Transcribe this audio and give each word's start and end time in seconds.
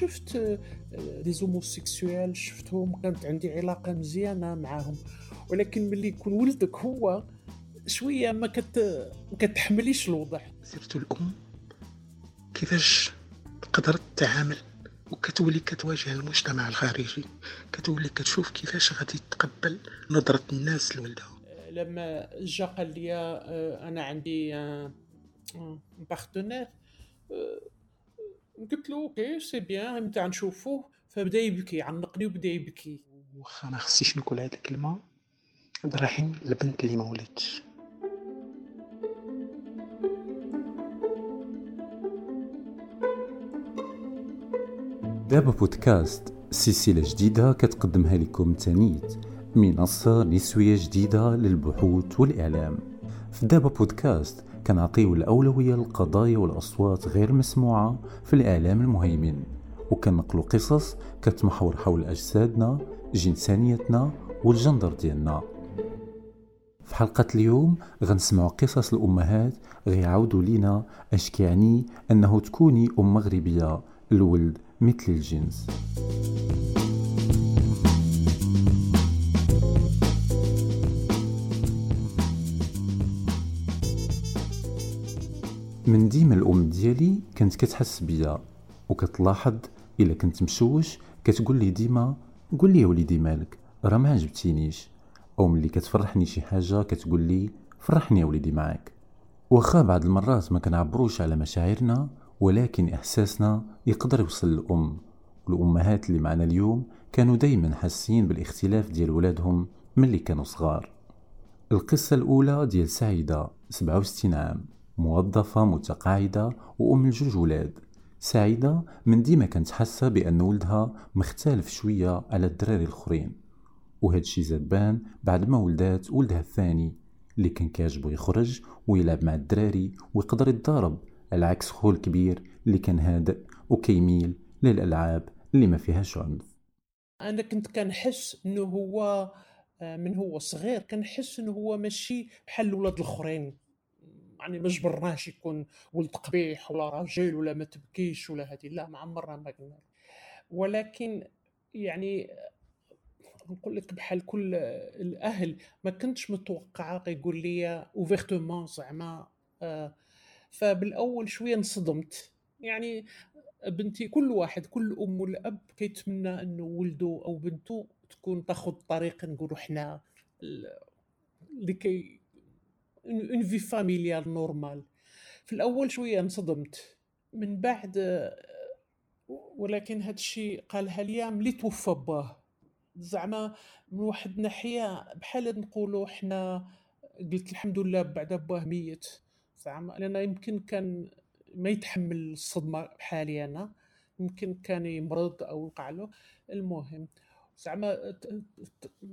شفت 0.00 0.58
دي 1.24 1.32
زوموسيكسوال 1.32 2.36
شفتهم 2.36 3.00
كانت 3.02 3.26
عندي 3.26 3.52
علاقة 3.52 3.92
مزيانة 3.92 4.54
معاهم. 4.54 4.96
ولكن 5.50 5.90
ملي 5.90 6.08
يكون 6.08 6.32
ولدك 6.32 6.76
هو 6.76 7.24
شوية 7.86 8.32
ما 8.32 8.46
كت 8.46 8.78
ما 9.32 9.38
كتحمليش 9.38 10.08
الوضع. 10.08 10.40
سيرة 10.62 11.04
الأم 11.04 11.32
كيفاش 12.54 13.12
تقدر 13.62 13.96
تتعامل 14.16 14.56
وكتولي 15.10 15.60
كتواجه 15.60 16.12
المجتمع 16.12 16.68
الخارجي؟ 16.68 17.24
كتولي 17.72 18.08
كتشوف 18.08 18.50
كيفاش 18.50 18.92
غادي 18.92 19.18
تقبل 19.30 19.78
نظرة 20.10 20.42
الناس 20.52 20.96
لولدها؟ 20.96 21.28
لما 21.70 22.30
جا 22.40 22.64
قال 22.64 22.94
لي 22.94 23.14
آه، 23.14 23.88
أنا 23.88 24.02
عندي 24.04 24.52
partenaire 26.10 26.66
قلت 28.60 28.90
له 28.90 28.96
OK 28.96 29.40
c'est 29.40 29.60
bien 29.60 30.04
نتاع 30.04 30.26
نشوفوه. 30.26 30.84
فبدا 31.08 31.38
يبكي 31.38 31.82
عنقني 31.82 32.26
وبدا 32.26 32.48
يبكي. 32.48 33.00
واخا 33.36 33.70
ما 33.70 33.78
خصنيش 33.78 34.18
نقول 34.18 34.40
هاد 34.40 34.52
الكلمة. 34.52 35.00
رايحين 35.84 36.32
البنت 36.46 36.84
اللي 36.84 36.96
ما 36.96 37.10
ولدتش 37.10 37.62
دابا 45.28 45.50
بودكاست 45.50 46.34
سلسلة 46.50 47.02
جديدة 47.04 47.52
كتقدمها 47.52 48.16
لكم 48.16 48.54
تانيت 48.54 49.18
منصة 49.56 50.24
نسوية 50.24 50.76
جديدة 50.76 51.36
للبحوث 51.36 52.20
والإعلام. 52.20 52.78
في 53.32 53.46
دابا 53.46 53.68
بودكاست 53.68 54.44
كنعطيو 54.68 55.14
الأولوية 55.14 55.74
للقضايا 55.74 56.38
والأصوات 56.38 57.08
غير 57.08 57.32
مسموعة 57.32 57.98
في 58.24 58.36
الإعلام 58.36 58.80
المهيمن 58.80 59.42
وكنقلو 59.90 60.42
قصص 60.42 60.96
كتمحور 61.22 61.76
حول 61.76 62.04
أجسادنا 62.04 62.78
جنسانيتنا 63.14 64.10
والجندر 64.44 64.92
ديالنا. 64.92 65.40
في 66.84 66.96
حلقة 66.96 67.26
اليوم 67.34 67.76
غنسمعوا 68.04 68.48
قصص 68.48 68.94
الأمهات 68.94 69.54
غيعاودوا 69.86 70.42
لينا 70.42 70.82
اش 71.12 71.30
كيعني 71.30 71.86
أنه 72.10 72.40
تكوني 72.40 72.88
أم 72.98 73.14
مغربية 73.14 73.80
الولد 74.12 74.58
مثل 74.80 75.12
الجنس. 75.12 75.66
من 85.88 86.08
ديما 86.08 86.34
الأم 86.34 86.70
ديالي 86.70 87.20
كانت 87.34 87.54
كتحس 87.56 88.00
بيا 88.00 88.38
وكتلاحظ 88.88 89.54
إلا 90.00 90.14
كنت 90.14 90.42
مشوش 90.42 90.98
كتقول 91.24 91.56
لي 91.56 91.70
ديما 91.70 92.16
قول 92.58 92.72
لي 92.72 92.84
وليدي 92.84 93.18
مالك 93.18 93.58
راه 93.84 93.96
ما 93.98 94.10
عجبتينيش. 94.10 94.90
أو 95.38 95.48
ملي 95.48 95.68
كتفرحني 95.68 96.26
شي 96.26 96.40
حاجة 96.40 96.82
كتقول 96.82 97.20
لي 97.20 97.50
فرحني 97.80 98.20
يا 98.20 98.24
وليدي 98.24 98.52
معاك. 98.52 98.92
واخا 99.50 99.82
بعض 99.82 100.04
المرات 100.04 100.52
ما 100.52 100.58
كنعبروش 100.58 101.20
على 101.20 101.36
مشاعرنا 101.36 102.08
ولكن 102.40 102.88
إحساسنا 102.88 103.62
يقدر 103.86 104.20
يوصل 104.20 104.48
للأم. 104.48 104.96
والامهات 105.46 106.10
اللي 106.10 106.20
معنا 106.20 106.44
اليوم 106.44 106.84
كانوا 107.12 107.36
دايما 107.36 107.74
حاسين 107.74 108.28
بالاختلاف 108.28 108.90
ديال 108.90 109.10
ولادهم 109.10 109.66
ملي 109.96 110.18
كانوا 110.18 110.44
صغار. 110.44 110.90
القصة 111.72 112.16
الأولى 112.16 112.66
ديال 112.66 112.88
سعيدة 112.88 113.48
67 113.70 114.34
عام. 114.34 114.77
موظفة 114.98 115.64
متقاعدة 115.64 116.52
وأم 116.78 117.06
لجوج 117.06 117.36
ولاد. 117.36 117.78
سعيدة 118.18 118.82
من 119.06 119.22
ديما 119.22 119.46
كانت 119.46 119.70
حاسة 119.70 120.08
بأن 120.08 120.40
ولدها 120.40 121.08
مختلف 121.14 121.68
شوية 121.68 122.22
على 122.30 122.46
الدراري 122.46 122.84
الآخرين. 122.84 123.32
وهاد 124.02 124.20
الشي 124.20 124.42
زاد 124.42 124.68
بان 124.68 125.00
بعد 125.24 125.48
ما 125.48 125.58
ولدات 125.58 126.10
ولدها 126.10 126.40
الثاني 126.40 126.94
اللي 127.38 127.48
كان 127.48 127.68
كيعجبو 127.68 128.08
يخرج 128.08 128.60
ويلعب 128.86 129.24
مع 129.24 129.34
الدراري 129.34 129.92
ويقدر 130.14 130.48
يتضارب. 130.48 130.98
على 131.32 131.46
عكس 131.46 131.70
خوه 131.70 131.92
الكبير 131.92 132.42
اللي 132.66 132.78
كان 132.78 132.98
هادئ 132.98 133.38
وكيميل 133.70 134.34
للألعاب 134.62 135.28
اللي 135.54 135.66
ما 135.66 135.76
فيهاش 135.76 136.18
عنف 136.18 136.56
أنا 137.20 137.42
كنت 137.42 137.66
كنحس 137.66 138.36
إنه 138.46 138.62
هو 138.62 139.30
آه، 139.82 139.96
من 139.96 140.16
هو 140.16 140.38
صغير 140.38 140.80
كنحس 140.80 141.40
إنه 141.40 141.52
هو 141.52 141.76
ماشي 141.76 142.28
بحال 142.46 142.66
الولاد 142.66 142.94
الأخرين. 142.94 143.58
يعني 144.40 144.58
ما 144.58 144.68
جبرناش 144.68 145.28
يكون 145.28 145.66
ولد 145.92 146.16
قبيح 146.16 146.70
ولا 146.70 146.88
راجل 146.88 147.34
ولا 147.34 147.54
ما 147.54 147.64
تبكيش 147.64 148.30
ولا 148.30 148.44
هذه 148.44 148.68
لا 148.68 148.86
ما 148.86 148.98
عمرنا 148.98 149.36
ما 149.36 149.50
قلنا. 149.50 149.78
ولكن 150.50 151.26
يعني 151.74 152.30
نقول 153.50 153.76
لك 153.76 153.94
بحال 153.94 154.26
كل 154.26 154.54
الأهل 154.54 155.56
ما 155.84 155.90
كنتش 155.90 156.30
متوقعة 156.30 157.04
يقول 157.06 157.36
لي 157.42 157.86
اوفيرتومون 157.96 158.66
زعما 158.66 159.26
آه، 159.62 159.94
فبالأول 160.50 161.28
شوية 161.28 161.54
انصدمت. 161.54 162.32
يعني 162.60 163.04
بنتي 163.66 164.08
كل 164.08 164.30
واحد 164.30 164.66
كل 164.66 164.96
أم 165.00 165.20
والأب 165.20 165.58
كيتمنى 165.76 166.42
إنه 166.42 166.62
ولده 166.62 167.22
أو 167.24 167.36
بنته 167.36 167.86
تكون 168.10 168.44
تاخذ 168.46 168.72
طريق 168.72 169.24
نقولوا 169.24 169.56
حنا 169.56 170.00
اللي 171.60 171.88
qui 171.88 172.17
ont 173.08 173.42
une 173.42 173.58
vie 173.58 173.77
familiale 173.77 174.34
normale 174.34 174.82
في 175.46 175.52
الأول 175.52 175.90
شوية 175.90 176.20
انصدمت. 176.20 176.96
من 177.32 177.60
بعد 177.60 177.98
ولكن 179.56 180.02
هذا 180.02 180.14
الشيء 180.14 180.64
قالها 180.68 181.02
لي 181.02 181.30
ملي 181.30 181.52
توفى 181.52 181.90
باه. 181.90 182.42
زعما 182.96 183.54
من 183.92 184.00
واحد 184.00 184.30
الناحية 184.30 185.14
بحال 185.14 185.60
نقولوا 185.60 186.06
حنا 186.06 186.68
قلت 187.32 187.50
الحمد 187.52 187.78
لله 187.78 188.02
بعد 188.02 188.46
باه 188.46 188.64
ميت. 188.64 189.06
زعما 189.58 189.92
لأن 189.92 190.16
يمكن 190.16 190.58
كان 190.58 191.10
ما 191.54 191.70
يتحمل 191.70 192.32
الصدمة 192.32 192.86
بحالي 192.98 193.44
أنا. 193.44 193.72
يمكن 194.20 194.54
كان 194.54 194.86
يمرض 194.86 195.42
أو 195.42 195.64
وقع 195.64 195.90
له. 195.90 196.10
المهم 196.52 197.08
زعما 197.58 197.96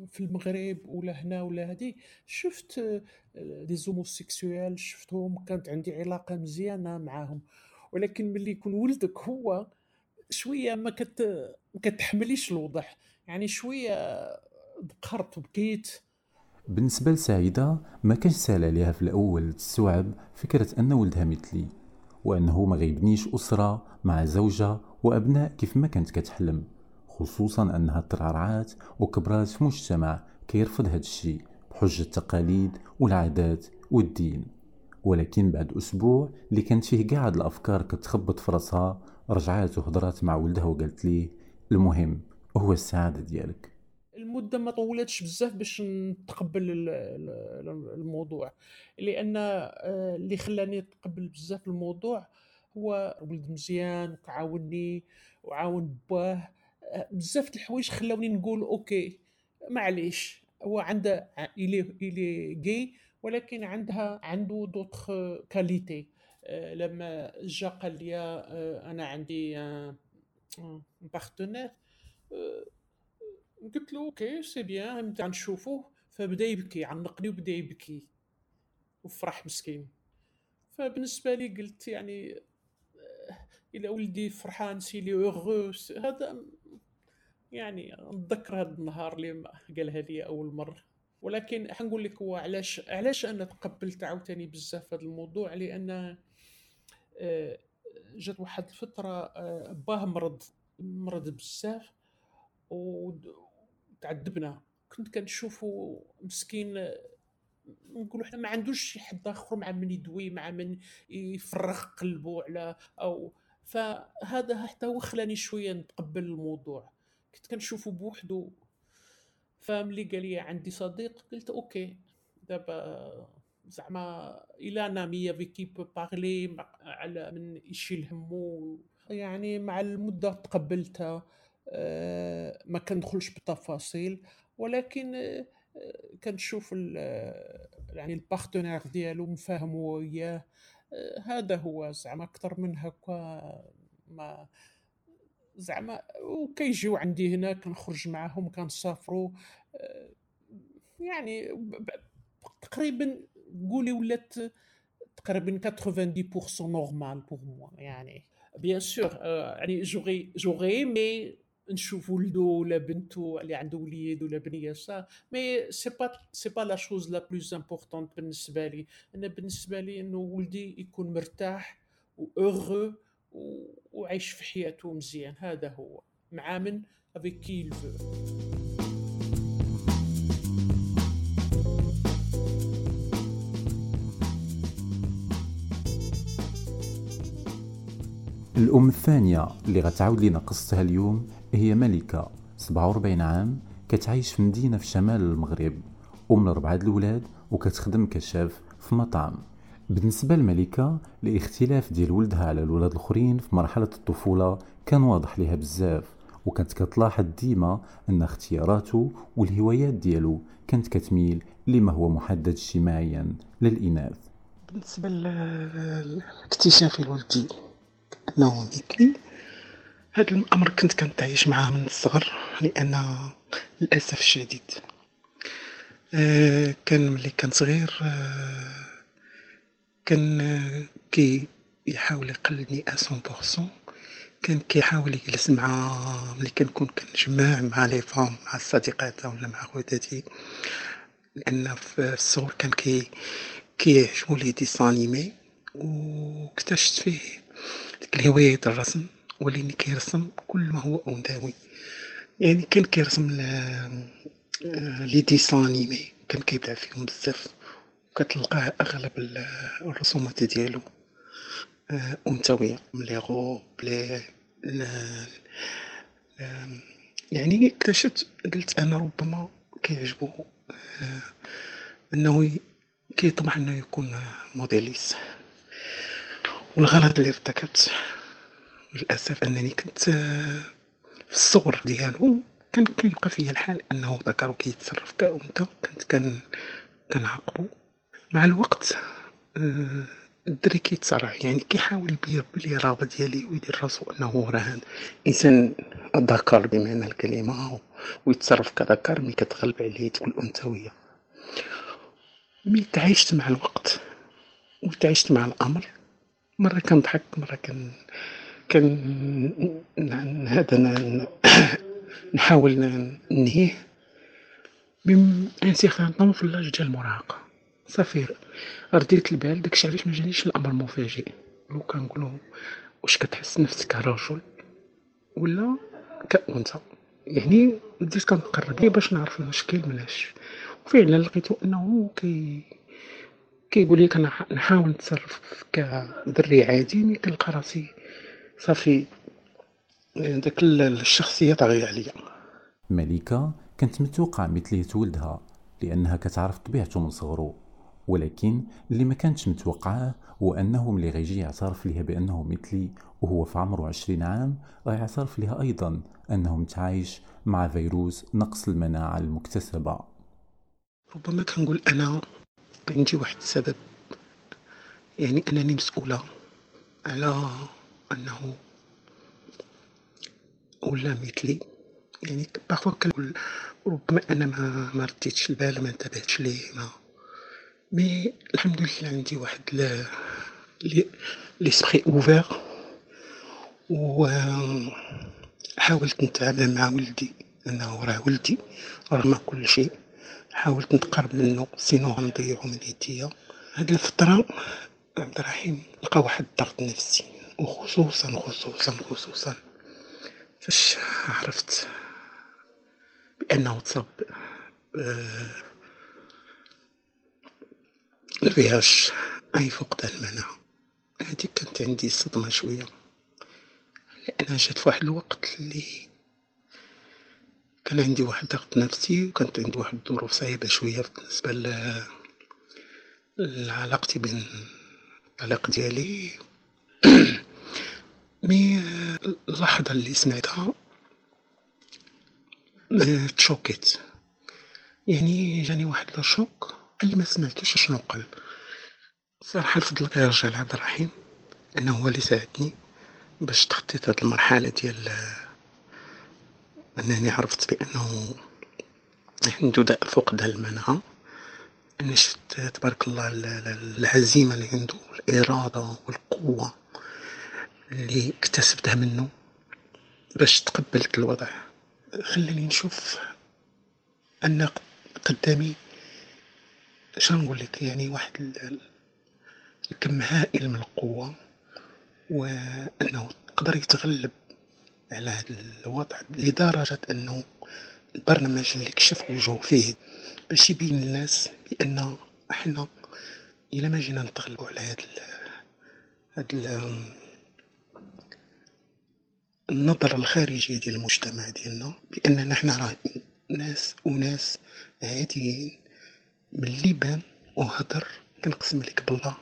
في 0.08 0.20
المغرب 0.20 0.78
ولا 0.86 1.12
هنا 1.12 1.42
ولا 1.42 1.70
هادي 1.70 1.98
شفت 2.26 2.80
دي 3.38 3.76
زوموسيكسوال 3.76 4.80
شفتهم 4.80 5.44
كانت 5.44 5.70
عندي 5.70 5.96
علاقة 5.96 6.36
مزيانة 6.36 6.98
معاهم. 6.98 7.42
ولكن 7.92 8.34
ملي 8.34 8.52
يكون 8.52 8.74
ولدك 8.74 9.20
هو 9.20 9.68
شوية 10.30 10.76
ما 10.76 10.90
كت 10.90 11.22
ما 11.74 11.82
كتحمليش 11.82 12.52
الوضع 12.52 12.84
يعني 13.28 13.48
شوية 13.48 13.96
بقرت 14.82 15.38
وبكيت 15.38 15.92
بالنسبة 16.68 17.12
لسعيدة 17.12 17.78
ما 18.04 18.16
كانش 18.16 18.36
سهل 18.36 18.66
عليها 18.66 18.92
في 18.92 19.02
الأول. 19.02 19.54
تستوعب 19.54 20.14
فكرة 20.36 20.80
أن 20.80 20.94
ولدها 20.94 21.24
مثلي 21.24 21.68
وأنه 22.24 22.66
ما 22.66 22.76
غيبنيش 22.76 23.28
أسرة 23.28 23.86
مع 24.04 24.26
زوجة 24.26 24.78
وأبناء 25.04 25.52
كيف 25.58 25.78
ما 25.78 25.88
كانت 25.88 26.12
كتحلم. 26.12 26.75
خصوصا 27.20 27.76
أنها 27.76 28.02
ترعرعات 28.02 28.72
وكبرات 29.00 29.48
في 29.48 29.64
مجتمع 29.64 30.24
كيرفض 30.48 30.86
هذا 30.86 30.98
الشيء 30.98 31.42
بحجة 31.72 32.02
التقاليد 32.02 32.78
والعادات 33.00 33.66
والدين. 33.92 34.46
ولكن 35.04 35.52
بعد 35.52 35.74
أسبوع 35.78 36.30
اللي 36.52 36.62
كانت 36.62 36.86
فيه 36.86 37.08
قاعد 37.08 37.36
الأفكار 37.36 37.82
كتخبط 37.82 38.40
في 38.40 38.52
راسها 38.52 39.02
رجعات 39.30 39.78
وهضرات 39.78 40.24
مع 40.24 40.36
ولدها 40.36 40.64
وقالت 40.64 41.06
ليه 41.06 41.30
المهم 41.72 42.22
هو 42.58 42.74
السعادة 42.74 43.22
ديالك. 43.22 43.72
المدة 44.18 44.58
ما 44.58 44.72
طولتش 44.72 45.24
بزاف 45.24 45.54
باش 45.54 45.82
نتقبل 45.82 46.90
الموضوع. 47.94 48.54
لأن 49.00 49.38
آه، 49.38 50.16
اللي 50.16 50.38
خلاني 50.38 50.80
نتقبل 50.80 51.28
بزاف 51.28 51.68
الموضوع 51.68 52.28
هو 52.78 53.18
ولد 53.22 53.52
مزيان 53.52 54.12
وكعاوني 54.12 55.04
وعاون 55.44 55.98
باه 56.10 56.50
آه، 56.92 57.08
بزاف 57.12 57.56
الحوايج 57.56 57.90
خلاوني 57.90 58.30
نقول 58.30 58.62
OK 58.62 59.20
معليش 59.70 60.44
هو 60.62 60.80
عنده 60.80 61.30
il 61.58 61.80
est 62.02 62.56
gay 62.56 62.96
ولكن 63.24 63.64
عندها 63.64 64.20
عنده 64.24 64.68
d'autres 64.74 65.12
qualités 65.50 66.08
آه، 66.44 66.74
لما 66.74 67.34
جا 67.42 67.68
قال 67.68 68.04
لي 68.04 68.18
أنا 68.86 69.06
عندي 69.06 69.56
partenaire 71.02 71.70
قلت 73.76 73.94
له 73.94 74.06
OK 74.06 74.42
c'est 74.42 74.64
bien 74.64 75.06
نتاع 75.06 75.28
نشوفوه 75.28 75.92
فبدا 76.12 76.46
يبكي 76.46 76.86
عنقني 76.86 77.30
وبدا 77.30 77.52
يبكي. 77.52 78.04
وفرح 79.04 79.46
مسكين. 79.46 79.88
فبالنسبة 80.72 81.34
لي 81.34 81.48
قلت 81.48 81.88
يعني 81.88 82.34
آه، 82.96 83.48
إلى 83.76 83.90
ولدي 83.90 84.30
فرحان 84.30 84.80
c'est 84.80 85.02
لي 85.02 85.14
هذا 86.04 86.46
يعني 87.56 87.96
نتذكر 88.14 88.62
هذا 88.62 88.76
النهار 88.80 89.14
اللي 89.14 89.44
قالها 89.78 90.02
لي 90.02 90.26
أول 90.26 90.54
مرة. 90.54 90.84
ولكن 91.22 91.74
حنقول 91.74 92.04
لك 92.04 92.22
هو 92.22 92.36
علاش 92.36 92.82
علاش 92.90 93.26
أنا 93.26 93.46
تقبلت 93.46 94.04
عاوتاني 94.04 94.48
بزاف 94.48 94.94
هذا 94.94 95.04
الموضوع؟ 95.04 95.54
لأن 95.54 96.18
آه، 97.20 97.60
جات 98.16 98.40
واحد 98.40 98.70
الفترة 98.70 99.24
آه، 99.24 99.72
باه 99.88 100.06
مرض 100.06 100.44
مرض 100.80 101.30
بزاف 101.30 101.94
وتعذبنا 102.70 104.62
كنت 104.90 105.14
كنشوفو 105.14 106.02
مسكين 106.22 106.88
نقولوا 107.90 108.26
حنا 108.26 108.38
ما 108.38 108.50
عندوش 108.50 108.82
شي 108.82 109.00
حد 109.00 109.28
آخر 109.28 109.56
مع 109.56 109.72
من 109.72 109.92
يدوي 109.92 110.30
مع 110.30 110.52
من 110.52 110.80
يفرغ 111.10 111.82
قلبه 111.82 112.44
على 112.44 112.76
أو 113.02 113.34
فهذا 113.64 114.68
حتى 114.68 114.86
هو 114.86 115.00
خلاني 115.00 115.36
شوية 115.36 115.74
نتقبل 115.74 116.24
الموضوع. 116.24 116.95
كنت 117.36 117.48
كنشوفه 117.48 117.92
بوحدو. 117.92 118.52
فملي 119.60 120.04
قال 120.04 120.22
لي 120.22 120.40
عندي 120.40 120.72
صديق. 120.72 121.26
قلت 121.32 121.50
أوكي. 121.50 121.98
دابا 122.44 123.28
زعما 123.66 124.40
إلى 124.60 124.86
أنا 124.86 125.06
مي 125.06 125.32
افيك 125.32 125.52
كي 125.52 125.66
بو 125.66 125.84
بارلي 125.84 126.58
على 126.82 127.32
من 127.32 127.58
يشيل 127.58 128.08
همو. 128.12 128.80
يعني 129.10 129.60
مع 129.60 129.80
المدة 129.80 130.34
تقبلتها. 130.34 131.26
آه، 131.70 132.60
ما 132.66 132.80
كندخلش 132.80 133.30
بتفاصيل. 133.30 134.22
ولكن 134.58 135.16
آه، 135.16 135.46
كنشوف 136.24 136.72
يعني 137.94 138.14
البارتنير 138.14 138.82
ديالو 138.88 139.26
مفاهمو 139.26 139.96
وياه. 139.96 140.46
هذا 141.26 141.56
هو. 141.56 141.92
زعما 141.92 142.24
أكثر 142.24 142.60
من 142.60 142.78
هكا 142.78 143.42
ما 144.08 144.48
زعما 145.58 146.02
وكيجيو 146.24 146.96
عندي 146.96 147.36
هنا 147.36 147.54
كنخرج 147.54 148.08
معاهم 148.08 148.50
كنسافروا. 148.50 149.30
يعني 151.00 151.50
تقريبا 152.62 153.22
قولي 153.70 153.92
ولات 153.92 154.34
تقريبا 155.16 155.70
90% 155.70 156.62
normal 156.62 157.20
pour 157.20 157.40
moi 157.46 157.70
يعني. 157.78 158.26
bien 158.58 158.80
sûr 158.80 159.18
يعني 159.24 159.82
j'aurais 159.82 160.32
j'aurais 160.36 160.86
aimé 160.86 161.38
نشوف 161.72 162.10
ولدو 162.10 162.52
ولا 162.52 162.78
بنتو 162.78 163.40
اللي 163.40 163.56
عنده 163.56 163.78
وليد 163.78 164.24
ولا 164.24 164.38
بنيه 164.38 164.74
ça 164.74 165.06
mais 165.32 165.72
c'est 165.72 165.90
pas 165.90 166.12
c'est 166.32 166.50
pas 166.50 166.62
la 166.62 166.76
chose 166.76 167.12
la 167.12 167.28
plus 167.32 167.54
importante 167.54 168.16
بالنسبة 168.16 168.68
لي. 168.68 168.86
أنا 169.16 169.28
بالنسبة 169.28 169.80
لي 169.80 170.00
إنه 170.00 170.18
ولدي 170.18 170.82
يكون 170.82 171.14
مرتاح 171.14 171.80
و 172.18 172.26
اوغو 172.38 172.94
وعايش 173.94 174.30
في 174.30 174.44
حياته 174.44 174.94
مزيان. 174.94 175.36
هذا 175.40 175.74
هو. 175.74 176.02
مع 176.32 176.58
من؟ 176.58 176.82
افيك 177.16 177.40
كي 177.40 177.70
الأم 188.58 188.88
الثانية 188.88 189.48
اللي 189.68 189.80
غتعاود 189.80 190.20
لينا 190.20 190.40
قصتها 190.40 190.82
اليوم 190.82 191.28
هي 191.54 191.76
ملكة 191.76 192.32
47 192.58 193.22
عام 193.22 193.60
كتعيش 193.90 194.34
في 194.34 194.42
مدينة 194.42 194.78
في 194.78 194.88
شمال 194.88 195.22
المغرب. 195.22 195.74
أم 196.32 196.50
لربعة 196.50 196.76
الأولاد 196.76 197.22
وكتخدم 197.52 198.06
كشاف 198.06 198.62
في 198.80 198.96
مطعم. 198.96 199.36
بالنسبة 199.90 200.36
لملكة 200.36 200.98
الاختلاف 201.24 201.94
ديال 201.94 202.12
ولدها 202.12 202.46
على 202.46 202.64
الولاد 202.64 202.92
الآخرين 202.92 203.38
في 203.38 203.56
مرحلة 203.56 203.90
الطفولة 203.94 204.60
كان 204.86 205.04
واضح 205.04 205.40
ليها 205.40 205.56
بزاف 205.56 206.04
وكانت 206.46 206.74
كتلاحظ 206.74 207.26
ديما 207.42 207.82
أن 208.10 208.22
اختياراته 208.22 209.12
والهوايات 209.38 209.94
ديالو 209.94 210.42
كانت 210.68 210.88
كتميل 210.88 211.44
لما 211.68 211.92
هو 211.92 212.10
محدد 212.10 212.48
اجتماعيا 212.48 213.34
للإناث. 213.62 214.18
بالنسبة 214.72 215.10
لاكتشاف 215.10 217.00
ولدي 217.00 217.48
أنه 218.38 218.62
مثلي 218.62 219.14
هذا 220.14 220.32
الأمر 220.32 220.70
كنت 220.70 220.94
كنتعايش 220.94 221.48
معاه 221.48 221.72
من 221.72 221.86
الصغر 221.86 222.32
لأن 222.62 223.06
للأسف 223.82 224.20
الشديد 224.20 224.62
آه، 226.14 226.76
كان 226.86 227.12
ملي 227.12 227.30
كان 227.38 227.52
صغير 227.52 228.00
آه، 228.02 228.86
كان 230.06 230.88
كيحاول 231.12 232.30
يقلدني 232.30 232.84
à 232.88 232.94
cent 232.94 233.20
pour 233.20 233.45
cent 233.45 233.70
كان 234.44 234.60
كيحاول 234.60 235.14
يجلس 235.14 235.50
مع 235.50 235.98
ملي 236.40 236.50
كنكون 236.50 236.88
كنجمع 236.88 237.62
مع 237.62 237.86
les 237.86 238.02
femmes 238.02 238.36
مع 238.46 238.56
الصديقات 238.56 239.26
ولا 239.26 239.48
مع 239.48 239.64
خواتاتي 239.64 240.24
لأن 241.36 241.76
في 241.76 242.14
الصغر 242.14 242.54
كان 242.60 242.72
كي 242.72 243.10
كيعجبو 243.78 244.36
les 244.36 244.52
dessins 244.52 244.96
animés 244.96 245.34
واكتشفت 245.76 247.00
فيه 247.02 247.20
ديك 248.02 248.16
الهواية 248.16 248.56
ديال 248.56 248.74
الرسم 248.74 249.06
ولاني 249.42 249.72
كيرسم 249.74 250.30
كل 250.48 250.60
ما 250.60 250.80
هو 250.80 251.02
أنثوي 251.08 251.54
يعني 252.40 252.62
كان 252.62 252.84
كيرسم 252.86 253.32
les 255.02 255.22
dessins 255.22 255.66
animés 255.66 256.12
كان 256.30 256.42
كيبدع 256.42 256.74
فيهم 256.74 257.06
بزاف. 257.06 257.48
وكتلقاه 258.16 258.74
أغلب 258.82 259.12
الرسومات 259.82 260.44
ديالو 260.44 260.82
آه، 261.92 262.18
أنثوية 262.28 262.80
لي 262.94 263.18
غوب 263.18 263.62
لي 263.84 264.22
يعني 267.32 267.68
اكتشفت 267.68 268.28
قلت 268.54 268.80
أنا 268.80 268.98
ربما 268.98 269.50
كيعجبو 269.84 270.30
آه، 271.02 271.22
أنه 272.14 272.52
كيطمح 273.18 273.58
أنه 273.58 273.78
يكون 273.78 274.16
موديليست. 274.56 275.16
والغلط 276.78 277.20
اللي 277.20 277.30
ارتكبت 277.30 277.92
للأسف 278.94 279.44
أنني 279.44 279.70
كنت 279.70 280.00
في 280.00 281.32
الصغر 281.32 281.82
ديالو 281.86 282.40
كان 282.74 282.86
كيبقى 282.86 283.30
فيا 283.30 283.52
الحال 283.52 283.82
أنه 283.92 284.20
ذكر 284.28 284.52
كيتصرف 284.52 285.12
كأنثى 285.18 285.66
كنت 285.84 286.04
كان 286.04 286.40
كنعاقبو. 287.14 287.68
مع 288.36 288.46
الوقت 288.46 288.98
آه، 289.58 290.04
الدري 290.48 290.80
كيتسرع. 290.80 291.34
يعني 291.44 291.60
كيحاول 291.60 292.12
يبير 292.12 292.46
بلي 292.56 292.76
الرابط 292.76 293.18
ديالي 293.18 293.46
ويدير 293.46 293.80
راسو 293.84 294.12
أنه 294.12 294.50
راه 294.50 294.78
إنسان 295.28 295.74
ذكر 296.18 296.68
بمعنى 296.68 297.06
الكلمة 297.06 297.80
ويتصرف 298.26 298.72
كذكر 298.72 299.22
ملي 299.22 299.34
كتغلب 299.34 299.76
عليه 299.80 299.98
ديك 299.98 300.22
الانثويه 300.22 300.92
ملي 302.66 302.86
تعايشت 302.94 303.34
مع 303.34 303.48
الوقت 303.48 304.00
وتعايشت 304.84 305.32
مع 305.32 305.46
الأمر 305.46 305.88
مرة 306.60 306.80
كنضحك 306.80 307.22
مرة 307.38 307.56
كن 307.56 307.92
كان 308.70 310.48
هذا 310.48 310.78
نحاول 312.34 312.76
ننهيه. 313.32 313.88
طون 316.18 316.32
في 316.32 316.48
لاج 316.48 316.70
ديال 316.70 316.88
المراهقة. 316.88 317.45
صافي. 317.88 318.28
رديت 318.94 319.32
البال 319.32 319.62
داكشي 319.62 319.88
علاش 319.88 320.08
مجانيش 320.08 320.48
الأمر 320.48 320.74
مفاجئ. 320.74 321.32
لو 321.70 321.80
كنقولو 321.80 322.32
واش 323.04 323.18
كتحس 323.18 323.60
نفسك 323.60 323.92
كرجل 323.92 324.42
ولا 325.38 325.78
كأنثى. 326.30 326.80
يعني 327.28 327.80
بديت 328.02 328.24
كنقرب 328.24 328.80
ليه 328.80 328.90
باش 328.90 329.14
نعرف 329.14 329.40
المشكل 329.40 329.82
مناش 329.90 330.34
وفعلا 330.86 331.18
لقيتو 331.18 331.56
أنه 331.64 332.10
كي 332.16 332.64
كيقول 333.72 334.04
لك 334.04 334.16
أنا 334.16 334.32
نحاول 334.52 334.90
نتصرف 334.90 335.64
كدري 335.74 336.64
عادي 336.64 337.04
ملي 337.04 337.16
كنلقى 337.16 337.54
راسي 337.54 337.88
صافي. 338.60 339.06
داك 340.16 340.64
الشخصيه 340.64 341.54
طاغيه 341.54 341.86
عليا. 341.86 342.14
ملكه 342.90 343.52
كانت 343.78 344.02
متوقعه 344.02 344.48
مثلية 344.48 344.88
ولدها 344.96 345.42
لأنها 345.82 346.18
كتعرف 346.18 346.58
طبيعته 346.58 347.00
من 347.00 347.10
صغرو. 347.10 347.56
ولكن 348.08 348.64
اللي 348.92 349.06
ما 349.06 349.14
كانتش 349.14 349.48
متوقعاه 349.48 350.16
هو 350.44 350.54
أنه 350.54 350.92
ملي 350.92 351.10
غيجي 351.10 351.40
يعترف 351.40 351.86
ليها 351.86 352.02
بأنه 352.02 352.44
مثلي 352.44 352.92
وهو 353.22 353.46
في 353.46 353.60
عمره 353.60 353.88
عشرين 353.88 354.24
عام 354.24 354.58
غيعترف 354.88 355.40
لها 355.40 355.62
أيضا 355.62 356.02
أنه 356.32 356.58
متعايش 356.58 357.22
مع 357.46 357.68
فيروس 357.68 358.26
نقص 358.34 358.68
المناعة 358.68 359.18
المكتسبة. 359.18 360.00
ربما 361.16 361.44
كنقول 361.44 361.82
أنا 361.88 362.22
عندي 362.90 363.18
واحد 363.18 363.38
السبب. 363.38 363.76
يعني 365.20 365.44
أنني 365.52 365.74
مسؤولة 365.74 366.24
على 367.06 367.50
أنه 368.12 368.56
ولا 370.84 371.14
مثلي. 371.14 371.60
يعني 372.24 372.48
parfois 372.70 372.92
كنقول 372.92 373.34
ربما 373.88 374.22
أنا 374.30 374.46
ما 374.46 374.92
ما 374.94 375.06
رديتش 375.06 375.50
البال 375.50 375.84
ما 375.84 375.90
انتبهتش 375.90 376.40
ليه 376.40 376.62
ما 376.76 376.90
mais 377.96 378.34
الحمد 378.54 378.82
لله 378.82 379.10
عندي 379.10 379.36
واحد 379.36 379.64
l'esprit 381.62 382.04
ouvert 382.08 382.46
و 383.90 384.28
حاولت 385.78 386.24
نتعامل 386.24 386.74
مع 386.76 386.88
ولدي 386.90 387.34
انه 387.68 388.06
راه 388.06 388.22
ولدي 388.28 388.58
رغم 389.14 389.34
كل 389.46 389.68
شيء 389.68 389.92
حاولت 390.54 390.96
نتقرب 390.96 391.36
منه 391.36 391.68
سينو 391.78 392.10
غنضيعو 392.12 392.64
من 392.64 392.80
يديا 392.88 393.30
هاد 393.76 393.90
الفترة 393.92 394.46
عبد 395.18 395.40
الرحيم 395.40 395.84
لقى 396.04 396.20
واحد 396.20 396.46
الضغط 396.52 396.82
نفسي 396.82 397.24
وخصوصا 397.60 398.40
خصوصا 398.40 398.92
خصوصا 398.92 399.56
فاش 400.62 400.96
عرفت 401.28 401.88
بأنه 403.40 403.80
تصاب 403.80 404.06
آه، 408.44 408.48
الفيهاش 408.48 409.12
أي 409.56 409.70
فقدان 409.70 410.12
المناعة. 410.16 410.60
هادي 411.22 411.50
كانت 411.56 411.82
عندي 411.82 412.10
صدمة 412.10 412.50
شوية. 412.50 412.86
لأنها 414.28 414.58
جات 414.58 414.78
في 414.78 414.90
واحد 414.90 415.04
الوقت 415.04 415.56
اللي 415.60 415.84
كان 417.86 418.00
عندي 418.00 418.24
واحد 418.24 418.48
ضغط 418.48 418.78
نفسي 418.78 419.26
وكانت 419.26 419.60
عندي 419.60 419.80
واحد 419.80 420.00
الظروف 420.10 420.32
صعيبة 420.32 420.68
شوية 420.68 421.04
بالنسبة 421.18 421.52
لعلاقتي 423.38 424.20
بين 424.20 424.44
الطليق 425.28 425.70
ديالي. 425.70 426.32
مي 428.44 428.80
اللحظة 429.50 429.92
اللي 429.92 430.14
سمعتها 430.14 430.74
تشوكيت 433.38 433.98
يعني 435.08 435.62
جاني 435.62 435.86
واحد 435.86 436.08
الشوك. 436.18 436.76
اللي 437.04 437.16
ما 437.16 437.26
سمعتوش 437.26 437.78
شنو 437.78 437.98
قال 438.10 438.24
صراحة 439.42 439.78
الفضل 439.78 440.08
كيرجع 440.08 440.50
لعبد 440.50 440.74
الرحيم 440.74 441.10
لأنه 441.76 441.98
هو 441.98 442.08
اللي 442.08 442.22
ساعدني 442.22 442.74
باش 443.42 443.66
تخطيت 443.66 444.10
هاد 444.10 444.16
المرحلة 444.24 444.70
ديال 444.70 445.12
أنني 447.00 447.30
عرفت 447.30 447.74
بأنه 447.74 448.36
عنده 449.62 449.84
داء 449.84 450.06
فقدان 450.06 450.50
المناعة. 450.50 451.02
أنا 452.02 452.16
شفت 452.16 452.62
تبارك 452.74 453.08
الله 453.08 453.28
العزيمة 453.98 454.54
اللي 454.54 454.68
عنده 454.74 454.96
الإرادة 455.30 455.96
والقوة 456.08 456.74
اللي 457.92 458.34
اكتسبتها 458.40 458.96
منه 458.96 459.28
باش 460.36 460.62
تقبلت 460.62 461.18
الوضع. 461.18 461.48
خلاني 462.24 462.66
نشوف 462.66 463.18
أن 464.46 464.70
قدامي 465.26 465.76
شنو 467.18 467.42
نقول 467.42 467.60
لك؟ 467.60 467.82
يعني 467.82 468.08
واحد 468.10 468.58
الكم 469.92 470.22
هائل 470.22 470.70
من 470.70 470.76
القوة 470.76 471.36
وأنه 472.30 473.30
قدر 473.58 473.76
يتغلب 473.76 474.32
على 475.12 475.30
هذا 475.30 475.56
الوضع 475.86 476.18
لدرجة 476.30 477.00
أنه 477.12 477.44
البرنامج 478.16 478.72
اللي 478.76 478.92
كشف 478.92 479.30
وجهه 479.30 479.58
فيه 479.58 479.96
باش 480.50 480.70
يبين 480.70 481.02
للناس 481.02 481.50
بأن 481.72 482.18
إحنا 482.52 482.88
إلا 483.74 483.90
ما 483.90 484.00
جينا 484.00 484.24
نتغلبوا 484.24 484.68
على 484.68 484.80
هاد 484.80 485.02
هاد 486.38 486.54
النظرة 489.70 490.16
الخارجية 490.16 490.80
ديال 490.80 490.96
المجتمع 490.96 491.50
ديالنا 491.50 491.94
بأننا 492.12 492.56
حنا 492.56 492.78
راه 492.78 492.96
ناس 493.50 493.96
وناس 494.06 494.58
عاديين 495.04 495.80
من 496.56 496.68
اللي 496.68 497.20
وهدر 497.56 498.08
كنقسم 498.44 498.80
لك 498.82 499.04
بالله. 499.08 499.38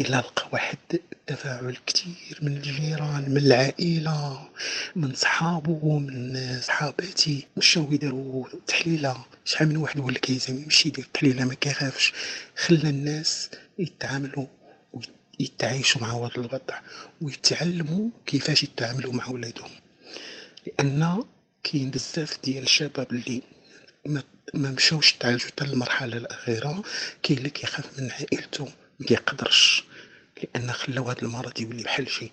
إلا 0.00 0.16
لقى 0.16 0.48
واحد 0.52 0.78
التفاعل 0.92 1.76
كتير 1.86 2.38
من 2.42 2.56
الجيران 2.56 3.30
من 3.30 3.36
العائلة 3.36 4.48
من 4.96 5.14
صحابو 5.14 5.98
من 5.98 6.60
صحاباتي. 6.60 7.46
مشاو 7.56 7.92
يديرو 7.92 8.48
تحليلة؟ 8.66 9.24
شحال 9.44 9.68
من 9.68 9.76
واحد 9.76 9.98
يا 10.28 10.38
زعما 10.38 10.60
يمشي 10.60 10.88
يدير 10.88 11.08
تحليلة 11.14 11.44
ما 11.44 11.54
كيخافش. 11.54 12.12
خلى 12.56 12.90
الناس 12.90 13.50
يتعاملوا 13.78 14.46
ويتعايشوا 15.40 16.00
مع 16.00 16.12
هذا 16.12 16.30
الوضع 16.36 16.80
ويتعلموا 17.20 18.08
كيفاش 18.26 18.62
يتعاملوا 18.62 19.12
مع 19.12 19.28
ولادهم. 19.28 19.70
لأن 20.66 21.24
كاين 21.64 21.90
بزاف 21.90 22.38
ديال 22.44 22.62
الشباب 22.62 23.12
اللي 23.12 23.42
ما 24.54 24.70
مشاوش 24.70 25.12
تعالجوا 25.12 25.46
حتى 25.48 25.64
المرحلة 25.64 26.16
الأخيرة 26.16 26.82
كاين 27.22 27.38
اللي 27.38 27.50
كيخاف 27.50 27.98
من 28.00 28.10
عائلته 28.10 28.68
ميقدرش 29.00 29.84
لأن 30.42 30.72
خلاو 30.72 31.04
هاد 31.04 31.24
المرض 31.24 31.60
يولي 31.60 31.82
بحال 31.82 32.10
شي 32.10 32.30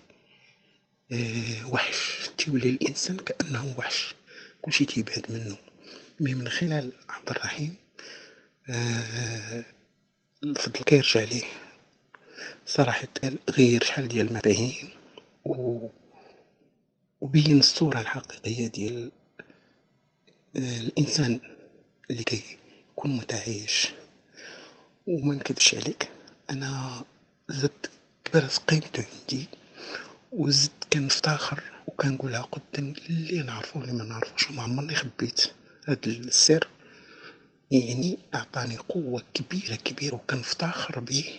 آه 1.12 1.66
وحش. 1.68 2.30
تيولي 2.38 2.68
الإنسان 2.70 3.16
كأنه 3.16 3.74
وحش. 3.78 4.14
كلشي 4.62 4.84
تيبعد 4.84 5.26
منه. 5.28 5.56
مي 6.20 6.34
من 6.34 6.48
خلال 6.48 6.92
عبد 7.08 7.30
الرحيم 7.30 7.74
آه 8.68 9.64
الفضل 10.44 10.80
كيرجع 10.84 11.20
ليه. 11.20 11.44
صراحة 12.66 13.08
غير 13.50 13.84
شحال 13.84 14.08
ديال 14.08 14.26
المفاهيم 14.28 14.88
و 15.44 15.88
وبين 17.20 17.58
الصورة 17.58 18.00
الحقيقية 18.00 18.66
ديال 18.66 19.12
آه 20.56 20.78
الإنسان. 20.80 21.40
اللي 22.10 22.24
كيكون 22.24 23.16
متعايش 23.16 23.88
وما 25.06 25.34
نكذبش 25.34 25.74
عليك 25.74 26.08
أنا 26.50 27.04
زدت 27.48 27.90
كبرت 28.24 28.58
قيمته 28.68 29.04
عندي 29.20 29.46
وزدت 30.32 30.92
كنفتخر 30.92 31.62
وكنقولها 31.86 32.40
قدام 32.42 32.94
اللي 33.08 33.42
نعرفو 33.42 33.78
واللي 33.80 33.92
ما 33.92 34.04
نعرفوش 34.04 34.50
وما 34.50 34.62
عمرني 34.62 34.94
خبيت. 34.94 35.52
هاد 35.86 36.06
السر 36.08 36.68
يعني 37.70 38.18
أعطاني 38.34 38.76
قوة 38.76 39.22
كبيرة 39.34 39.74
كبيرة 39.74 40.14
وكنفتخر 40.14 41.00
به 41.00 41.38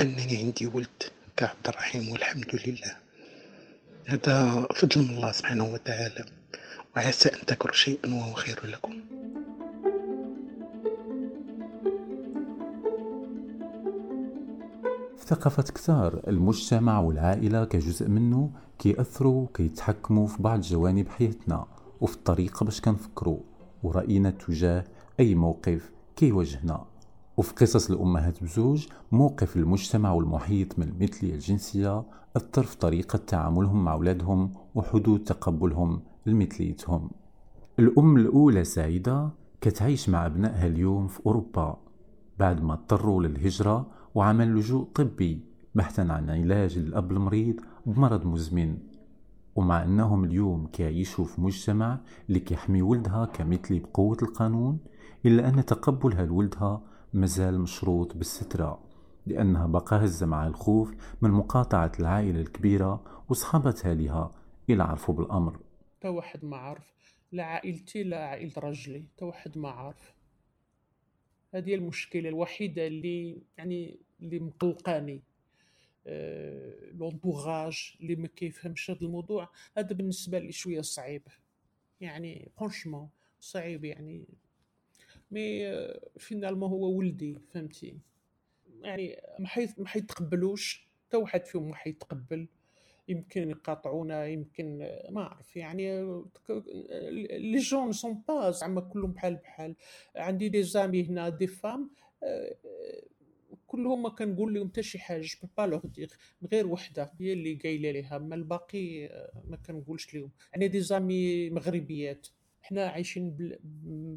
أنني 0.00 0.36
عندي 0.36 0.66
ولد 0.66 1.02
كعبد 1.36 1.68
الرحيم 1.68 2.08
والحمد 2.08 2.60
لله. 2.66 2.96
هذا 4.06 4.66
فضل 4.74 5.02
من 5.02 5.10
الله 5.16 5.32
سبحانه 5.32 5.64
وتعالى 5.64 6.24
وعسى 6.96 7.28
أن 7.28 7.46
تكرهوا 7.46 7.76
شيئا 7.76 8.14
وهو 8.14 8.32
خير 8.32 8.66
لكم. 8.66 8.95
ثقافة 15.26 15.62
كتار 15.62 16.20
المجتمع 16.28 17.00
والعائلة 17.00 17.64
كجزء 17.64 18.08
منه 18.08 18.50
كيأثروا 18.78 19.46
كيتحكموا 19.54 20.26
في 20.26 20.42
بعض 20.42 20.60
جوانب 20.60 21.08
حياتنا 21.08 21.66
وفي 22.00 22.14
الطريقة 22.14 22.64
باش 22.64 22.80
كنفكروا. 22.80 23.38
ورأينا 23.82 24.30
تجاه 24.30 24.84
أي 25.20 25.34
موقف 25.34 25.90
كيواجهنا. 26.16 26.84
وفي 27.36 27.54
قصص 27.54 27.90
الأمهات 27.90 28.42
بزوج 28.42 28.86
موقف 29.12 29.56
المجتمع 29.56 30.12
والمحيط 30.12 30.78
من 30.78 30.88
المثلية 30.88 31.34
الجنسية 31.34 32.04
أثر 32.36 32.62
في 32.62 32.76
طريقة 32.76 33.16
تعاملهم 33.16 33.84
مع 33.84 33.92
أولادهم 33.92 34.52
وحدود 34.74 35.24
تقبلهم 35.24 36.00
لمثليتهم. 36.26 37.10
الأم 37.78 38.16
الأولى 38.16 38.64
سعيدة 38.64 39.30
كتعيش 39.60 40.08
مع 40.08 40.26
أبنائها 40.26 40.66
اليوم 40.66 41.06
في 41.06 41.20
أوروبا. 41.26 41.78
بعد 42.38 42.62
ما 42.62 42.72
اضطروا 42.72 43.22
للهجرة 43.22 43.86
وعمل 44.16 44.54
لجوء 44.54 44.84
طبي 44.84 45.40
بحثا 45.74 46.00
عن 46.02 46.30
علاج 46.30 46.78
للأب 46.78 47.12
المريض 47.12 47.60
بمرض 47.86 48.26
مزمن. 48.26 48.78
ومع 49.56 49.82
أنهم 49.82 50.24
اليوم 50.24 50.66
كيعيشوا 50.66 51.24
في 51.24 51.40
مجتمع 51.40 52.00
اللي 52.28 52.40
كيحمي 52.40 52.82
ولدها 52.82 53.24
كمثلي 53.24 53.78
بقوة 53.78 54.16
القانون 54.22 54.78
إلا 55.26 55.48
أن 55.48 55.64
تقبلها 55.64 56.26
لولدها 56.26 56.82
مازال 57.12 57.60
مشروط 57.60 58.16
بالسترة 58.16 58.82
لأنها 59.26 59.66
بقى 59.66 60.04
هزة 60.04 60.26
مع 60.26 60.46
الخوف 60.46 60.94
من 61.22 61.30
مقاطعة 61.30 61.92
العائلة 62.00 62.40
الكبيرة 62.40 63.04
وصحابتها 63.28 63.94
لها 63.94 64.32
إلى 64.70 64.82
عرفوا 64.82 65.14
بالأمر. 65.14 65.60
تا 66.00 66.08
واحد 66.08 66.44
ما 66.44 66.56
عارف 66.56 67.16
لا 67.32 67.44
عائلتي 67.44 68.02
لا 68.02 68.26
عائلة 68.26 68.52
رجلي 68.58 69.04
تا 69.18 69.26
واحد 69.26 69.58
ما 69.58 69.68
عارف 69.68 70.14
هذه 71.54 71.74
المشكلة 71.74 72.28
الوحيدة 72.28 72.86
اللي 72.86 73.42
يعني 73.58 74.05
اللي 74.22 74.38
مقلقاني 74.38 75.22
آه، 76.06 76.90
لونتوراج 76.92 77.96
اللي 78.00 78.16
ما 78.16 78.28
كيفهمش 78.28 78.90
هذا 78.90 79.00
الموضوع 79.02 79.50
هذا 79.78 79.94
بالنسبة 79.94 80.38
لي 80.38 80.52
شوية 80.52 80.80
صعيب. 80.80 81.22
يعني 82.00 82.50
franchement 82.56 83.08
صعيب 83.40 83.84
يعني 83.84 84.24
mais 85.30 85.76
finalement 86.18 86.70
هو 86.70 86.92
ولدي 86.98 87.38
فهمتي؟ 87.54 87.98
يعني 88.82 89.20
ما 89.38 89.48
حيتقبلوش 89.86 90.88
حتى 91.06 91.16
واحد 91.16 91.46
فيهم 91.46 91.68
ما 91.68 91.74
حيتقبل. 91.74 92.48
يمكن 93.08 93.50
يقاطعونا 93.50 94.26
يمكن 94.26 94.78
ما 95.10 95.22
اعرف 95.22 95.56
يعني 95.56 96.02
les 97.38 97.58
gens 97.58 97.92
sont 97.92 98.22
pas 98.28 98.50
زعما 98.50 98.80
كلهم 98.80 99.12
بحال 99.12 99.34
بحال. 99.34 99.74
عندي 100.16 100.48
des 100.48 100.62
amies 100.62 101.04
هنا 101.08 101.28
des 101.28 101.46
femmes 101.46 101.90
كلهم 103.76 104.02
ما 104.02 104.08
كنقول 104.08 104.54
لهم 104.54 104.68
حتى 104.68 104.82
شي 104.82 104.98
حاجة 104.98 105.20
je 105.20 105.48
peux 105.58 105.62
pas 105.62 105.86
leur 105.86 105.98
dire 105.98 106.10
غير 106.52 106.66
وحدة 106.66 107.12
هي 107.20 107.32
اللي 107.32 107.54
قايلة 107.54 107.90
ليها 107.90 108.16
أما 108.16 108.34
الباقي 108.34 109.08
ما 109.48 109.56
كنقولش 109.56 110.14
لهم. 110.14 110.30
يعني 110.52 110.68
des 110.68 110.80
amies 110.80 111.50
مغربيات. 111.50 112.28
حنا 112.62 112.86
عايشين 112.86 113.36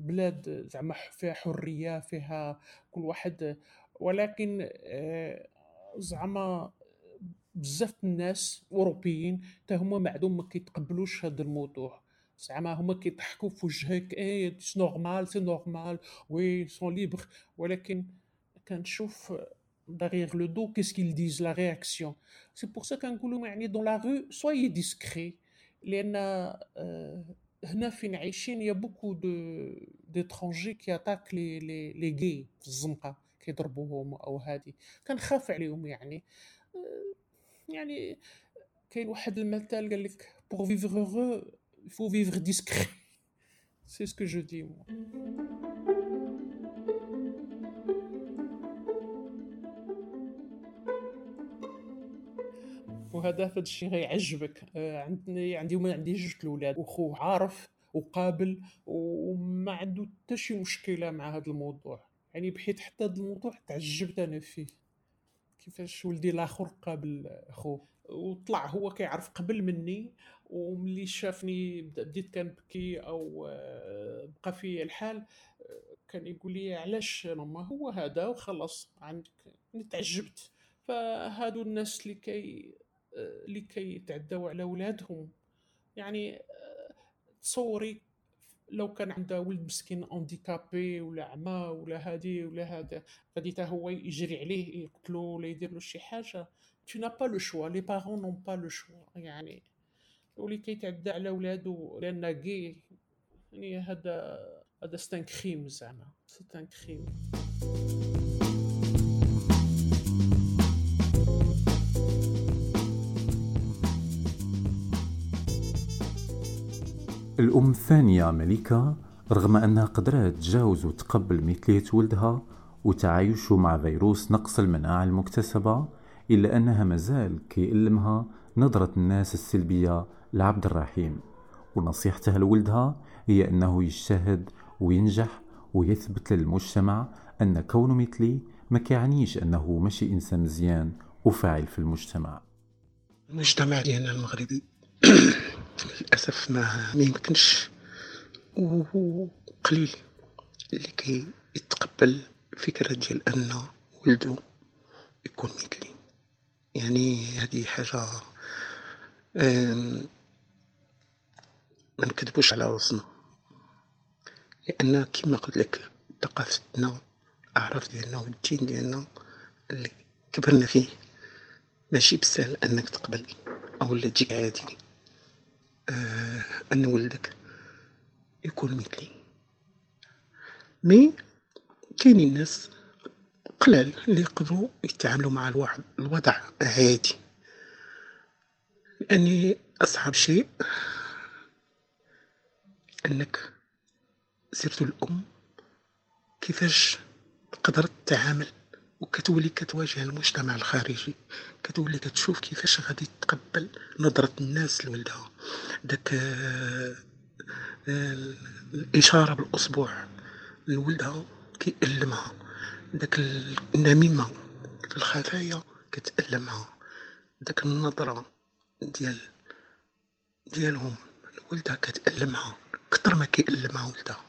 بلاد 0.06 0.68
زعما 0.68 0.96
فيها 1.12 1.34
حرية 1.34 2.00
فيها 2.00 2.60
كل 2.92 3.02
واحد. 3.02 3.58
ولكن 4.00 4.70
زعما 5.98 6.72
بزاف 7.56 8.04
الناس 8.04 8.66
أوروبيين 8.72 9.42
حتى 9.44 9.76
هما 9.76 10.00
ما 10.00 10.10
عندهم 10.10 10.38
ما 10.38 10.44
كيتقبلوش 10.44 11.26
هذا 11.26 11.42
الموضوع. 11.42 12.02
زعما 12.40 12.74
هما 12.74 12.94
كيضحكوا 12.94 13.50
في 13.50 13.66
وجهك 13.66 14.14
et 14.14 14.56
c'est 14.60 14.80
normal 14.80 15.28
c'est 15.28 15.40
normal 15.40 16.00
oui 16.30 16.68
sont 16.68 16.96
libres 16.96 17.28
ولكن 17.58 18.06
كنشوف 18.69 19.33
derrière 19.89 20.35
le 20.35 20.49
dos 20.49 20.69
qu'est-ce 20.69 20.95
qu'ils 20.95 21.15
disent 21.15 21.41
la 21.41 21.53
réaction 21.53 22.17
c'est 22.55 22.73
pour 22.73 22.87
ça 22.87 22.97
كنقولوا 22.97 23.47
يعني 23.47 23.69
dans 23.69 23.83
la 23.83 23.99
rue 23.99 24.27
soyez 24.31 24.69
discret 24.69 25.35
لان 25.83 26.17
آه، 26.17 27.25
هنا 27.65 27.91
فين 27.91 28.15
عايشين 28.15 28.63
يا 28.63 28.73
بوكو 28.73 29.13
دو 29.13 29.75
d'étrangers 30.15 30.69
كي 30.69 30.95
اتاك 30.95 31.35
لي 31.35 31.59
لي 31.59 31.93
لي 31.93 32.17
غي 32.21 32.47
في 32.61 32.67
الزنقه 32.67 33.19
كيضربوهم 33.41 34.15
او 34.15 34.37
هادي 34.37 34.75
كنخاف 35.07 35.51
عليهم 35.51 35.87
يعني 35.87 36.23
آه، 36.75 37.15
يعني 37.73 38.19
كاين 38.91 39.09
واحد 39.09 39.39
المثال 39.39 39.91
قال 39.91 40.03
لك 40.03 40.29
pour 40.55 40.67
vivre 40.67 40.95
heureux 40.97 41.45
il 41.87 41.91
faut 41.91 42.09
vivre 42.09 42.39
discret 42.39 42.89
c'est 43.87 44.07
ce 44.07 44.15
que 44.15 44.27
je 44.27 44.41
dis 44.41 44.63
moi 44.63 44.85
وهذا 53.20 53.46
هذا 53.46 53.60
الشيء 53.60 53.90
غيعجبك. 53.90 54.64
آه، 54.76 55.04
عندي 55.04 55.58
عندي 55.58 55.76
عندي 55.94 56.14
جوج 56.14 56.36
الأولاد 56.44 56.78
وخوه 56.78 57.18
عارف 57.18 57.70
وقابل 57.94 58.62
وما 58.86 59.72
عنده 59.72 60.08
حتى 60.24 60.38
شي 60.38 60.60
مشكلة 60.60 61.12
مع 61.12 61.36
هذا 61.38 61.48
الموضوع. 61.48 62.06
يعني 62.34 62.52
بحيث 62.52 62.80
حتى 62.80 63.06
هذا 63.06 63.14
الموضوع 63.14 63.52
تعجبت 63.68 64.20
أنا 64.20 64.40
فيه. 64.40 64.68
كيفاش 65.60 66.06
ولدي 66.06 66.30
الآخر 66.30 66.72
قابل 66.82 67.30
خوه 67.52 67.86
وطلع 68.10 68.66
هو 68.66 68.90
كيعرف 68.90 69.30
قبل 69.30 69.62
مني 69.64 70.14
وملي 70.50 71.06
شافني 71.06 71.82
بديت 71.82 72.34
كنبكي 72.34 73.00
أو 73.00 73.48
آه، 73.50 74.30
بقى 74.44 74.54
في 74.54 74.84
الحال 74.84 75.18
آه، 75.18 75.26
كان 76.08 76.28
يقول 76.28 76.54
لي 76.54 76.76
علاش 76.76 77.28
ماما 77.28 77.66
هو 77.66 77.90
هذا 77.90 78.28
وخلص 78.28 78.92
عندك 79.02 79.32
تعجبت. 79.90 80.52
فهادو 80.88 81.62
الناس 81.62 82.02
اللي 82.02 82.16
كي 82.16 82.74
اللي 83.46 83.62
كيتعداو 83.62 84.48
على 84.48 84.64
ولادهم. 84.64 85.30
يعني 85.96 86.42
تصوري 87.42 88.02
لو 88.72 88.94
كان 88.94 89.12
عندها 89.12 89.40
ولد 89.40 89.62
مسكين 89.62 90.04
handicapé 90.04 91.02
ولا 91.02 91.24
عمى 91.24 91.52
ولا 91.52 92.14
هادي 92.14 92.46
ولا 92.46 92.64
هذا 92.64 93.04
غادي 93.38 93.54
هو 93.60 93.90
يجري 93.90 94.40
عليه 94.40 94.84
يقتلو 94.84 95.24
ولا 95.24 95.48
يدير 95.48 95.72
له 95.72 95.80
شي 95.80 96.00
حاجة. 96.00 96.48
Tu 96.92 96.98
n'as 96.98 97.12
pas 97.12 97.28
le 97.28 97.38
choix. 97.38 97.70
Les 97.70 97.84
parents 97.84 98.18
n'ont 98.18 98.42
pas 98.48 98.56
le 98.56 98.70
choix. 98.70 99.06
يعني 99.16 99.64
واللي 100.38 100.58
كيتعدى 100.58 101.10
على 101.10 101.30
ولادو 101.30 102.00
لأن 102.00 102.32
كي 102.32 102.78
يعني 103.54 103.80
هذا 103.80 104.40
هذا 104.84 104.98
ستان 104.98 105.24
كريم 105.24 105.68
زعما. 105.68 106.08
ستان 106.26 106.68
كريم 106.68 107.06
الأم 117.40 117.70
الثانية 117.72 118.32
ملكة 118.32 118.96
رغم 119.32 119.58
أنها 119.58 119.86
قدرت 119.86 120.36
تجاوز 120.36 120.86
وتقبل 120.86 121.44
مثلية 121.44 121.84
ولدها 121.94 122.42
وتعايشه 122.84 123.56
مع 123.56 123.78
فيروس 123.78 124.32
نقص 124.32 124.60
المناعة 124.60 125.04
المكتسبة 125.04 125.86
إلا 126.32 126.58
أنها 126.58 126.84
مازال 126.84 127.48
كيألمها 127.48 128.26
نظرة 128.58 128.92
الناس 128.98 129.34
السلبية 129.34 130.06
لعبد 130.34 130.66
الرحيم. 130.66 131.20
ونصيحتها 131.76 132.38
لولدها 132.38 132.96
هي 133.26 133.50
أنه 133.50 133.84
يجتهد 133.84 134.50
وينجح 134.80 135.42
ويثبت 135.74 136.34
للمجتمع 136.34 137.08
أن 137.42 137.62
كونه 137.62 137.94
مثلي 137.94 138.40
ما 138.70 138.80
كيعنيش 138.80 139.38
أنه 139.38 139.78
ماشي 139.78 140.14
إنسان 140.14 140.44
مزيان 140.44 140.92
وفاعل 141.26 141.68
في 141.68 141.80
المجتمع. 141.80 142.42
المجتمع 143.30 143.82
ديالنا 143.82 144.12
المغربي 144.12 144.64
للأسف 146.02 146.52
ما 146.52 146.92
ما 146.96 147.04
يمكنش. 147.04 147.70
وقليل 148.58 149.96
اللي 150.74 150.88
كي 150.88 151.28
يتقبل 151.56 152.22
فكرة 152.58 152.94
ديال 152.94 153.30
أن 153.30 153.62
ولدو 154.06 154.36
يكون 155.26 155.50
مثلي. 155.50 155.90
يعني 156.76 157.26
هذه 157.38 157.64
حاجة 157.64 158.06
ما 162.00 162.06
نكذبوش 162.06 162.54
على 162.54 162.64
راسنا 162.72 163.02
لأن 164.68 165.04
كما 165.04 165.38
قلت 165.38 165.58
لك 165.58 165.92
ثقافتنا 166.22 166.98
الأعراف 167.52 167.92
ديالنا 167.92 168.18
والدين 168.18 168.66
ديالنا 168.68 169.06
اللي 169.72 169.92
كبرنا 170.32 170.66
فيه 170.66 170.88
ماشي 171.92 172.18
بسهل 172.18 172.58
أنك 172.64 172.90
تقبل 172.90 173.26
أو 173.82 173.96
لا 173.96 174.10
تجيك 174.10 174.32
عادي. 174.34 174.78
أن 176.74 176.86
ولدك 176.86 177.36
يكون 178.46 178.78
مثلي. 178.78 179.10
مي 180.84 181.14
كاينين 181.98 182.34
ناس 182.34 182.70
قلال 183.60 183.94
اللي 184.08 184.22
يقدروا 184.22 184.68
يتعاملوا 184.84 185.32
مع 185.32 185.48
الواحد 185.48 185.84
الوضع 186.00 186.42
عادي 186.62 187.16
لأني 189.02 189.58
أصعب 189.82 190.14
شيء 190.14 190.48
أنك 193.06 193.54
سيرتو 194.54 194.86
الأم 194.86 195.22
كيفاش 196.42 196.98
تقدر 197.52 197.84
تتعامل 198.06 198.48
وكتولي 199.00 199.50
كتواجه 199.50 200.04
المجتمع 200.04 200.56
الخارجي 200.56 201.16
كتولي 201.64 201.98
كتشوف 202.00 202.40
كيفاش 202.40 202.82
غادي 202.82 203.08
تقبل 203.22 203.70
نظرة 204.00 204.32
الناس 204.42 204.86
لولدها. 204.86 205.32
داك 205.84 206.14
آه، 206.14 206.96
الإشارة 208.74 209.34
بالأصبع 209.34 210.06
لولدها 210.68 211.26
كيألمها. 211.60 212.32
داك 212.94 213.20
النميمة 213.76 214.26
في 214.90 214.98
الخفايا 214.98 215.64
كتألمها. 215.92 216.70
داك 217.42 217.64
النظرة 217.66 218.26
ديال 218.82 219.18
ديالهم 220.48 220.96
لولدها 221.52 221.76
كتألمها. 221.76 222.58
كتر 222.92 223.16
ما 223.16 223.26
كيألمها 223.26 223.88
ولدها. 223.88 224.29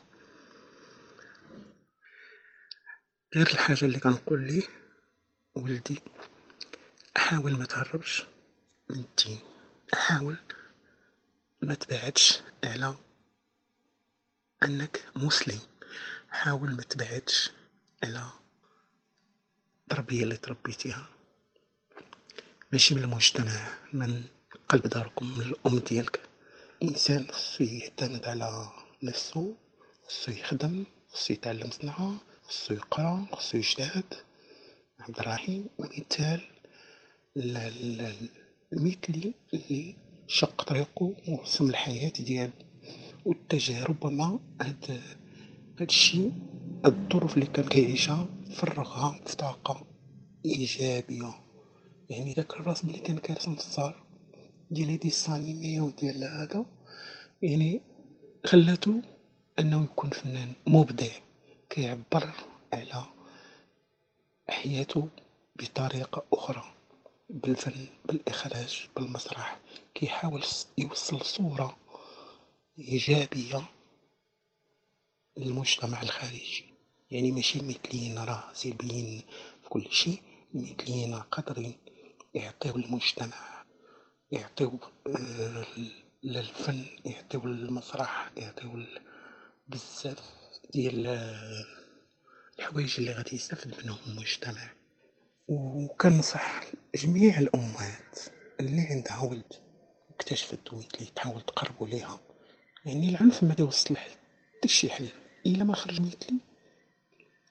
غير 3.34 3.46
الحاجة 3.46 3.84
اللي 3.84 4.00
كنقول 4.00 4.40
ليه 4.46 4.62
ولدي 5.54 6.02
حاول 7.16 7.56
ما 7.58 7.64
تهربش. 7.64 8.24
من 8.90 8.96
الدين 8.96 9.38
حاول 9.94 10.36
ما 11.62 11.74
تبعدش 11.74 12.40
على 12.64 12.94
أنك 14.62 15.04
مسلم. 15.16 15.60
حاول 16.30 16.70
ما 16.70 16.82
تبعدش 16.82 17.50
على 18.02 18.30
التربية 19.82 20.22
اللي 20.22 20.36
تربيتيها 20.36 21.08
ماشي 22.72 22.94
من 22.94 23.02
المجتمع 23.04 23.78
من 23.92 24.24
قلب 24.68 24.82
داركم 24.86 25.38
من 25.38 25.40
الأم 25.44 25.78
ديالك. 25.78 26.20
إنسان 26.82 27.30
خصو 27.32 27.64
يعتمد 27.64 28.24
على 28.24 28.72
نفسه 29.02 29.56
خصو 30.08 30.32
يخدم 30.32 30.84
خصو 31.08 31.32
يتعلم 31.32 31.70
صنعة. 31.70 32.29
خصو 32.50 32.74
يقرا 32.74 33.26
خصو 33.32 33.58
يجتهد 33.58 34.04
عبد 35.00 35.18
الرحيم 35.18 35.66
مثال 35.78 36.40
المثلي 38.72 39.34
اللي 39.54 39.94
شق 40.26 40.62
طريقه 40.62 41.14
ورسم 41.28 41.68
الحياة 41.70 42.12
ديالو. 42.20 42.52
واتجه 43.24 43.84
ربما 43.84 44.38
هاد 44.60 45.00
هادشي 45.80 46.24
هاد 46.84 46.94
الظروف 46.94 47.34
اللي 47.34 47.46
كان 47.46 47.68
كيعيشها 47.68 48.26
فرغها 48.54 49.20
في 49.26 49.36
طاقة 49.36 49.86
إيجابية. 50.44 51.34
يعني 52.10 52.34
داك 52.34 52.52
الرسم 52.52 52.88
اللي 52.88 52.98
كان 52.98 53.18
كيرسم 53.18 53.54
في 53.54 53.60
الصغر 53.60 54.02
ديال 54.70 54.90
هادي 54.90 55.08
الصانيمية 55.08 55.80
وديال 55.80 56.24
هذا 56.24 56.64
يعني 57.42 57.80
خلاتو 58.46 58.92
أنه 59.58 59.84
يكون 59.84 60.10
فنان 60.10 60.52
مبدع. 60.66 61.12
كيعبر 61.70 62.30
على 62.72 63.04
حياته 64.48 65.09
بطريقة 65.56 66.24
أخرى 66.33 66.64
بالفن 67.30 67.87
بالإخراج 68.04 68.88
بالمسرح 68.96 69.59
كيحاول 69.94 70.44
يوصل 70.78 71.20
صورة 71.24 71.76
إيجابية 72.78 73.62
للمجتمع 75.37 76.02
الخارجي. 76.02 76.64
يعني 77.11 77.33
ماشي 77.33 77.59
مثليين 77.62 78.18
راه 78.18 78.52
سلبيين 78.52 79.22
في 79.62 79.68
كل 79.68 79.92
شيء 79.92 80.22
مثليين 80.54 81.14
قادرين 81.14 81.78
يعطيو 82.35 82.76
للمجتمع 82.76 83.64
يعطيو 84.30 84.78
آه، 85.06 85.64
للفن 86.22 86.85
يعطيو 87.04 87.40
للمسرح 87.46 88.30
يعطيو 88.37 88.70
بزاف 89.68 90.39
ديال 90.72 91.06
الحوايج 92.59 92.94
اللي 92.98 93.12
غادي 93.12 93.37
يستافد 93.37 93.74
منهم 93.85 93.98
المجتمع. 94.06 94.70
وكنصح 95.48 96.62
جميع 96.94 97.38
الأمهات 97.38 98.18
اللي 98.61 98.80
عندها 98.80 99.22
ولد 99.22 99.52
واكتشفت 100.11 100.72
ولد 100.72 100.87
لي 101.00 101.06
تحاول 101.16 101.40
تقربو 101.40 101.87
ليها. 101.87 102.20
يعني 102.85 103.09
العنف 103.09 103.42
ما 103.42 103.56
يوصل 103.59 103.96
حتى 103.96 104.68
شي 104.68 104.90
حل. 104.90 105.09
إلا 105.46 105.64
ما 105.64 105.74
خرج 105.74 106.00
مثلي 106.00 106.38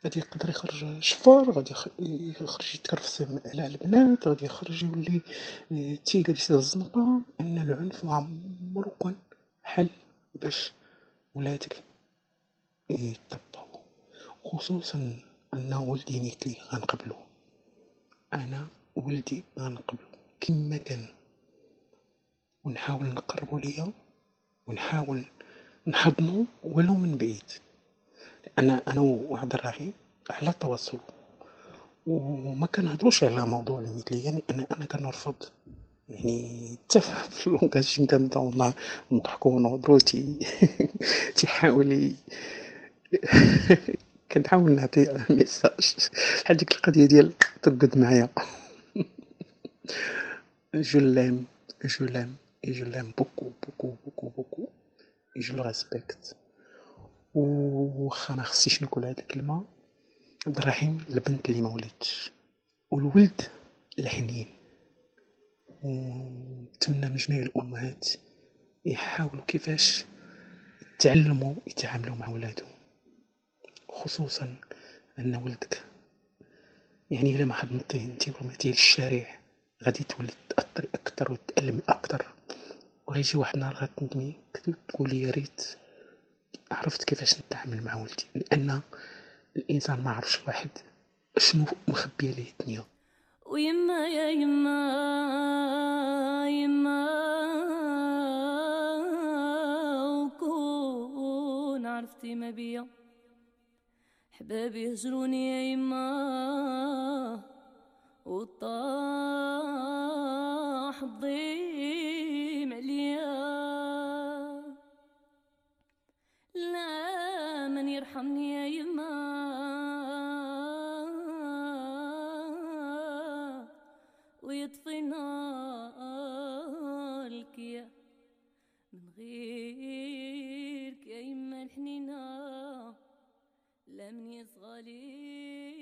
غادي 0.04 0.20
يقدر 0.20 0.50
يخرج 0.50 1.00
شفار 1.00 1.52
غادي 1.52 1.72
يخرج 2.42 2.76
يتكرفس 2.76 3.22
على 3.46 3.68
البنات 3.68 4.28
غادي 4.28 4.46
يخرج 4.46 4.84
يولي 4.84 5.22
تيقاد 6.06 6.38
يسد 6.38 6.56
الزنقة. 6.56 7.22
إن 7.42 7.58
العنف 7.58 8.02
كان 9.02 9.16
حل 9.64 9.90
باش 10.36 10.74
ولادك 11.36 11.89
يطبقوا 12.90 13.82
خصوصا 14.46 15.18
أن 15.54 15.74
ولدي 15.74 16.20
مثلي 16.20 16.56
غنقبلو 16.74 17.16
أنا 18.34 18.68
ولدي 18.96 19.44
غنقبلو 19.60 20.08
كما 20.42 20.78
كان 20.78 21.06
ونحاول 22.64 23.06
نقربو 23.06 23.58
ليا 23.58 23.92
ونحاول 24.68 25.26
نحضنو 25.88 26.46
ولو 26.64 26.94
من 26.94 27.18
بعيد. 27.18 27.44
أنا 28.60 28.82
أنا 28.88 29.02
وعبد 29.02 29.54
الرحيم 29.54 29.94
على 30.30 30.54
تواصل. 30.60 30.98
وما 32.08 32.68
كنهضروش 32.68 33.24
على 33.24 33.46
موضوع 33.46 33.80
المثلية 33.80 34.26
يعني 34.26 34.44
أنا 34.50 34.68
أنا 34.78 34.86
كنرفض. 34.86 35.36
يعني 36.10 36.78
حتى 36.86 37.02
في 37.36 37.48
ال 37.48 37.55
langage 37.55 38.06
كنبداو 38.10 38.74
نضحكو 39.12 39.50
ونهضرو 39.50 39.98
تي 39.98 40.40
تيحاول 41.36 42.14
كنحاول 44.32 44.72
نعطي 44.72 45.26
message. 45.30 45.96
بحال 46.44 46.58
ديك 46.58 46.72
القضية 46.72 47.06
ديال 47.06 47.34
ترقد 47.62 47.98
معايا. 47.98 48.30
je 50.76 51.00
l'aime 51.00 51.46
جو 51.86 52.06
لام 52.06 52.36
je 52.68 52.84
l'aime 52.94 53.12
beaucoup 53.20 53.52
beaucoup 53.64 53.94
beaucoup 54.04 54.30
beaucoup 54.38 54.70
et 55.36 55.42
je 55.42 55.54
le 55.54 55.62
respecte. 55.62 56.36
وخا 57.34 58.36
ما 58.36 58.44
خصيش 58.44 58.84
نقول 58.84 59.06
هاد 59.06 59.20
الكلمة. 59.20 59.66
عبد 60.48 60.58
الرحيم 60.58 61.06
البنت 61.10 61.50
اللي 61.50 61.62
ما 61.62 61.70
ولدتش. 61.74 62.32
والولد 62.92 63.42
الحنين. 64.00 64.48
ونتمنى 65.84 67.10
من 67.10 67.16
جميع 67.16 67.42
الأمهات 67.44 68.10
يحاولوا 68.86 69.44
كيفاش 69.48 70.06
يتعلموا 70.96 71.56
يتعاملوا 71.68 72.16
مع 72.16 72.30
ولادهم. 72.30 72.70
خصوصا 74.00 74.56
أن 75.20 75.36
ولدك 75.36 75.84
يعني 77.12 77.36
الا 77.36 77.46
ما 77.46 77.54
حضنتيه 77.54 78.06
انت 78.06 78.30
ورميتيه 78.30 78.70
للشارع 78.70 79.40
غادي 79.84 80.04
تولي 80.04 80.30
تأثر 80.50 80.88
أكثر 80.96 81.32
وتألم 81.32 81.82
أكثر 81.90 82.26
وغيجي 83.08 83.38
واحد 83.38 83.54
النهار 83.54 83.74
غتندمي 83.74 84.34
تقولي 84.88 85.22
يا 85.22 85.32
ريت 85.32 85.62
عرفت 86.72 87.04
كيفاش 87.04 87.40
نتعامل 87.40 87.84
مع 87.84 87.96
ولدي 87.96 88.26
لأن 88.36 88.82
الإنسان 89.56 90.04
ما 90.04 90.12
عرفش 90.12 90.48
واحد 90.48 90.70
شنو 91.38 91.66
مخبيه 91.88 92.32
ليه 92.32 92.52
الدنيا. 92.60 92.84
ويما 93.46 94.08
يا 94.08 94.30
يما 94.30 94.80
يما 96.50 97.10
وكون 100.12 101.86
عرفتي 101.86 102.36
ما 102.36 102.52
بيا. 102.52 102.88
حبابي 104.40 104.84
يهجروني 104.84 105.50
يا 105.52 105.62
يما 105.72 106.10
وطاح 108.26 108.68
الضيم 111.04 112.74
عليا. 112.74 113.30
لا 116.56 117.68
من 117.68 117.90
يرحمني 117.90 118.54
يا 118.54 118.66
يما 118.66 119.10
ويطفي 124.42 125.02
نارك 125.02 126.00
يا 127.60 127.90
من 128.94 129.00
غيرك 129.18 131.08
يا 131.08 131.20
يما 131.20 131.64
الحنينة. 131.64 132.49
من 134.12 134.32
يصغلي. 134.32 135.79